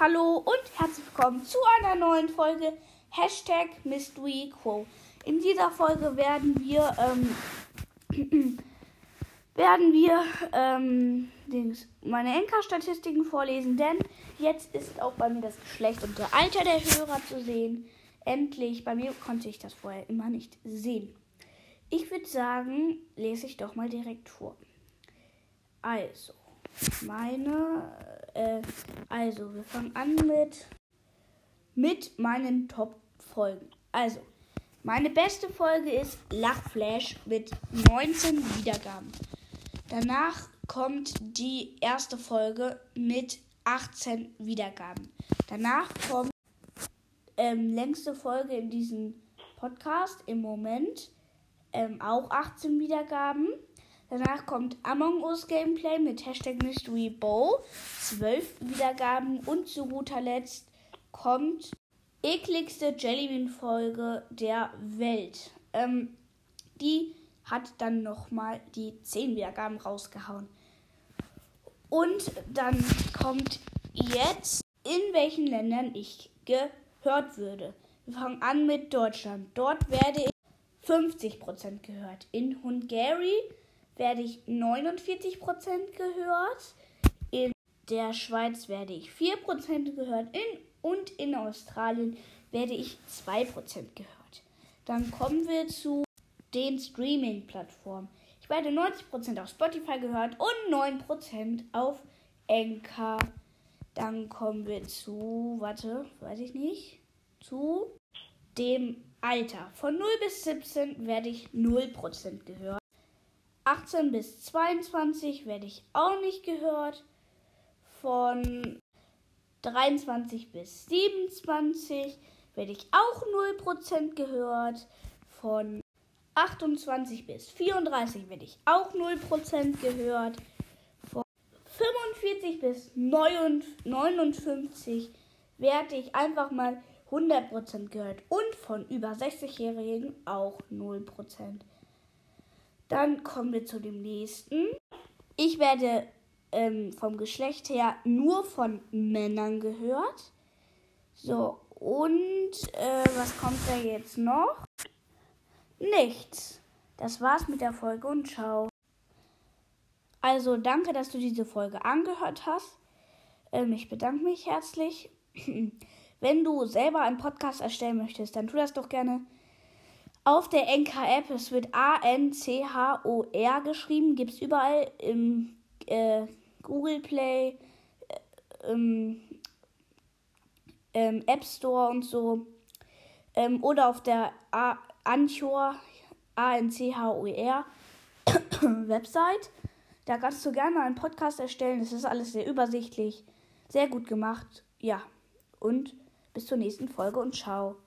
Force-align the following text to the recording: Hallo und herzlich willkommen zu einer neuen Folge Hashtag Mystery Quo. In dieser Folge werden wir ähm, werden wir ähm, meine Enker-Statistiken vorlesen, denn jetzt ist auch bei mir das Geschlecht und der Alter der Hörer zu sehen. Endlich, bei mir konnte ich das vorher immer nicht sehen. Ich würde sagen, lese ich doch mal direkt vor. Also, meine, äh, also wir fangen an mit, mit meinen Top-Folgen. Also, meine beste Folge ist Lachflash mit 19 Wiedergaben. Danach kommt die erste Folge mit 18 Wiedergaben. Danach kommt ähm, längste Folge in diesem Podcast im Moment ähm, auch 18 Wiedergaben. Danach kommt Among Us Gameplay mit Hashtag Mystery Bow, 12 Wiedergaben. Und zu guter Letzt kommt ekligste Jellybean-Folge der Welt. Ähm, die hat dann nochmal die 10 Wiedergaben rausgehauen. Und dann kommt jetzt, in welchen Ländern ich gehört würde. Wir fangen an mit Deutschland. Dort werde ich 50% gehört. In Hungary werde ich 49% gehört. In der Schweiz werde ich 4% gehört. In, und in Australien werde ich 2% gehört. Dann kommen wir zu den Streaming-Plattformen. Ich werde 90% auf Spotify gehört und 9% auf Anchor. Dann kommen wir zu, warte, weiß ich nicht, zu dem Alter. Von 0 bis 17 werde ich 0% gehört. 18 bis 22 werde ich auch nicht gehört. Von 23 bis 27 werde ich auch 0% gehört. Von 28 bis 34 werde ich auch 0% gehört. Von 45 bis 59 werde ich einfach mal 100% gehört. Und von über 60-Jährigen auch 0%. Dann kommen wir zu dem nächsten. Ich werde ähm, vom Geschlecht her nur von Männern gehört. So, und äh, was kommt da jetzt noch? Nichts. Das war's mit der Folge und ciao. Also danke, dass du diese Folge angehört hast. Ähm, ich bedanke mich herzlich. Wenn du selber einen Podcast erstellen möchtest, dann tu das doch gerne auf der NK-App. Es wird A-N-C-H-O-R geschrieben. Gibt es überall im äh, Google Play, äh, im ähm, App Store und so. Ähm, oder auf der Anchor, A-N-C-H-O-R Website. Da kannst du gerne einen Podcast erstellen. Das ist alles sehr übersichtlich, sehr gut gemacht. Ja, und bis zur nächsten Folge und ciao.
Hallo 0.00 0.44
und 0.44 0.78
herzlich 0.78 1.04
willkommen 1.06 1.44
zu 1.44 1.58
einer 1.80 1.96
neuen 1.96 2.28
Folge 2.28 2.72
Hashtag 3.10 3.66
Mystery 3.82 4.52
Quo. 4.62 4.86
In 5.24 5.40
dieser 5.40 5.72
Folge 5.72 6.16
werden 6.16 6.54
wir 6.60 6.96
ähm, 7.00 7.36
werden 9.56 9.92
wir 9.92 10.22
ähm, 10.52 11.32
meine 12.02 12.32
Enker-Statistiken 12.32 13.24
vorlesen, 13.24 13.76
denn 13.76 13.98
jetzt 14.38 14.72
ist 14.72 15.02
auch 15.02 15.14
bei 15.14 15.28
mir 15.28 15.40
das 15.40 15.58
Geschlecht 15.58 16.04
und 16.04 16.16
der 16.16 16.32
Alter 16.32 16.62
der 16.62 16.78
Hörer 16.78 17.20
zu 17.28 17.42
sehen. 17.42 17.88
Endlich, 18.24 18.84
bei 18.84 18.94
mir 18.94 19.12
konnte 19.26 19.48
ich 19.48 19.58
das 19.58 19.74
vorher 19.74 20.08
immer 20.08 20.30
nicht 20.30 20.58
sehen. 20.62 21.12
Ich 21.90 22.08
würde 22.08 22.26
sagen, 22.26 22.98
lese 23.16 23.46
ich 23.46 23.56
doch 23.56 23.74
mal 23.74 23.88
direkt 23.88 24.28
vor. 24.28 24.54
Also, 25.82 26.34
meine, 27.00 27.90
äh, 28.38 28.62
also 29.08 29.54
wir 29.54 29.64
fangen 29.64 29.94
an 29.94 30.14
mit, 30.14 30.66
mit 31.74 32.18
meinen 32.18 32.68
Top-Folgen. 32.68 33.68
Also, 33.92 34.20
meine 34.84 35.10
beste 35.10 35.48
Folge 35.48 35.90
ist 35.90 36.18
Lachflash 36.32 37.16
mit 37.26 37.50
19 37.90 38.38
Wiedergaben. 38.56 39.10
Danach 39.88 40.48
kommt 40.66 41.14
die 41.20 41.76
erste 41.80 42.16
Folge 42.16 42.80
mit 42.94 43.40
18 43.64 44.34
Wiedergaben. 44.38 45.10
Danach 45.48 45.88
kommt 46.08 46.30
ähm, 47.36 47.74
längste 47.74 48.14
Folge 48.14 48.54
in 48.56 48.70
diesem 48.70 49.14
Podcast 49.56 50.22
im 50.26 50.40
Moment 50.40 51.10
ähm, 51.72 52.00
auch 52.00 52.30
18 52.30 52.78
Wiedergaben. 52.78 53.48
Danach 54.10 54.46
kommt 54.46 54.78
Among 54.84 55.22
Us 55.22 55.46
Gameplay 55.46 55.98
mit 55.98 56.24
Hashtag 56.24 56.62
Mystery 56.62 57.10
Bow, 57.10 57.62
12 58.00 58.54
Wiedergaben. 58.60 59.40
Und 59.40 59.68
zu 59.68 59.84
guter 59.84 60.22
Letzt 60.22 60.66
kommt 61.12 61.72
ekligste 62.22 62.94
Jellybean-Folge 62.96 64.22
der 64.30 64.72
Welt. 64.80 65.50
Ähm, 65.74 66.16
die 66.80 67.14
hat 67.44 67.72
dann 67.78 68.02
nochmal 68.02 68.60
die 68.74 68.94
10 69.02 69.36
Wiedergaben 69.36 69.76
rausgehauen. 69.76 70.48
Und 71.90 72.32
dann 72.52 72.82
kommt 73.20 73.60
jetzt, 73.92 74.62
in 74.84 75.12
welchen 75.12 75.46
Ländern 75.46 75.94
ich 75.94 76.30
gehört 76.46 77.36
würde. 77.36 77.74
Wir 78.06 78.14
fangen 78.14 78.40
an 78.40 78.66
mit 78.66 78.94
Deutschland. 78.94 79.48
Dort 79.52 79.90
werde 79.90 80.24
ich 80.24 80.30
50% 80.88 81.80
gehört. 81.82 82.26
In 82.32 82.62
Hungary 82.62 83.34
werde 83.98 84.22
ich 84.22 84.40
49% 84.46 85.38
gehört. 85.96 86.74
In 87.30 87.52
der 87.90 88.12
Schweiz 88.12 88.68
werde 88.68 88.94
ich 88.94 89.10
4% 89.10 89.94
gehört. 89.94 90.28
In, 90.34 90.58
und 90.80 91.10
in 91.10 91.34
Australien 91.34 92.16
werde 92.50 92.74
ich 92.74 92.98
2% 93.10 93.46
gehört. 93.94 94.42
Dann 94.84 95.10
kommen 95.10 95.46
wir 95.46 95.68
zu 95.68 96.04
den 96.54 96.78
Streaming-Plattformen. 96.78 98.08
Ich 98.40 98.48
werde 98.48 98.70
90% 98.70 99.42
auf 99.42 99.50
Spotify 99.50 100.00
gehört 100.00 100.36
und 100.38 100.72
9% 100.74 101.64
auf 101.72 102.00
Anchor. 102.48 103.18
Dann 103.94 104.28
kommen 104.28 104.66
wir 104.66 104.84
zu, 104.84 105.56
warte, 105.58 106.06
weiß 106.20 106.40
ich 106.40 106.54
nicht, 106.54 107.00
zu 107.40 107.90
dem 108.56 109.04
Alter. 109.20 109.70
Von 109.74 109.98
0 109.98 110.08
bis 110.20 110.44
17 110.44 111.06
werde 111.06 111.28
ich 111.28 111.48
0% 111.48 112.44
gehört. 112.44 112.77
18 113.68 114.12
bis 114.12 114.40
22 114.44 115.44
werde 115.44 115.66
ich 115.66 115.84
auch 115.92 116.18
nicht 116.22 116.42
gehört. 116.42 117.04
Von 118.00 118.80
23 119.60 120.50
bis 120.50 120.86
27 120.86 122.18
werde 122.54 122.72
ich 122.72 122.86
auch 122.92 123.22
0% 123.62 124.14
gehört. 124.14 124.88
Von 125.42 125.82
28 126.34 127.26
bis 127.26 127.50
34 127.50 128.30
werde 128.30 128.44
ich 128.44 128.58
auch 128.64 128.94
0% 128.94 129.76
gehört. 129.82 130.38
Von 131.12 131.24
45 131.66 132.60
bis 132.60 132.90
59 132.94 135.10
werde 135.58 135.94
ich 135.94 136.14
einfach 136.14 136.50
mal 136.50 136.82
100% 137.10 137.90
gehört. 137.90 138.22
Und 138.30 138.54
von 138.54 138.88
über 138.88 139.12
60-Jährigen 139.12 140.14
auch 140.24 140.58
0%. 140.72 141.60
Dann 142.88 143.22
kommen 143.22 143.52
wir 143.52 143.66
zu 143.66 143.80
dem 143.80 144.02
nächsten. 144.02 144.66
Ich 145.36 145.58
werde 145.58 146.08
ähm, 146.52 146.92
vom 146.92 147.16
Geschlecht 147.16 147.68
her 147.68 147.96
nur 148.04 148.44
von 148.44 148.80
Männern 148.90 149.60
gehört. 149.60 150.32
So, 151.14 151.60
und 151.74 152.52
äh, 152.72 153.04
was 153.16 153.38
kommt 153.38 153.58
da 153.68 153.76
jetzt 153.76 154.18
noch? 154.18 154.64
Nichts. 155.78 156.60
Das 156.96 157.20
war's 157.20 157.46
mit 157.46 157.60
der 157.60 157.72
Folge 157.72 158.08
und 158.08 158.28
ciao. 158.28 158.68
Also 160.20 160.56
danke, 160.56 160.92
dass 160.92 161.10
du 161.10 161.18
diese 161.18 161.44
Folge 161.44 161.84
angehört 161.84 162.46
hast. 162.46 162.78
Ähm, 163.52 163.72
ich 163.72 163.88
bedanke 163.88 164.24
mich 164.24 164.46
herzlich. 164.46 165.10
Wenn 166.20 166.42
du 166.42 166.66
selber 166.66 167.00
einen 167.02 167.18
Podcast 167.18 167.60
erstellen 167.60 167.98
möchtest, 167.98 168.34
dann 168.34 168.48
tu 168.48 168.56
das 168.56 168.72
doch 168.72 168.88
gerne 168.88 169.20
auf 170.28 170.50
der 170.50 170.66
NK-App. 170.76 171.30
Es 171.30 171.50
wird 171.52 171.68
A-N-C-H-O-R 171.72 173.60
geschrieben. 173.62 174.14
Gibt 174.14 174.32
es 174.32 174.42
überall 174.42 174.90
im 174.98 175.56
äh, 175.86 176.26
Google 176.62 177.00
Play, 177.00 177.56
äh, 178.08 178.70
im 178.70 179.22
ähm, 180.92 181.22
App 181.26 181.42
Store 181.44 181.88
und 181.88 182.02
so. 182.02 182.46
Ähm, 183.34 183.64
oder 183.64 183.88
auf 183.88 184.02
der 184.02 184.32
Anchor, 185.04 185.76
A-N-C-H-O-R 186.34 187.64
Website. 188.60 189.50
Da 190.04 190.18
kannst 190.18 190.44
du 190.44 190.52
gerne 190.52 190.82
einen 190.82 190.94
Podcast 190.94 191.40
erstellen. 191.40 191.80
Das 191.80 191.92
ist 191.92 192.04
alles 192.04 192.32
sehr 192.32 192.46
übersichtlich, 192.46 193.24
sehr 193.70 193.88
gut 193.88 194.06
gemacht. 194.06 194.62
Ja, 194.78 195.00
und 195.58 195.94
bis 196.34 196.44
zur 196.44 196.58
nächsten 196.58 196.88
Folge 196.88 197.18
und 197.18 197.34
ciao. 197.34 197.78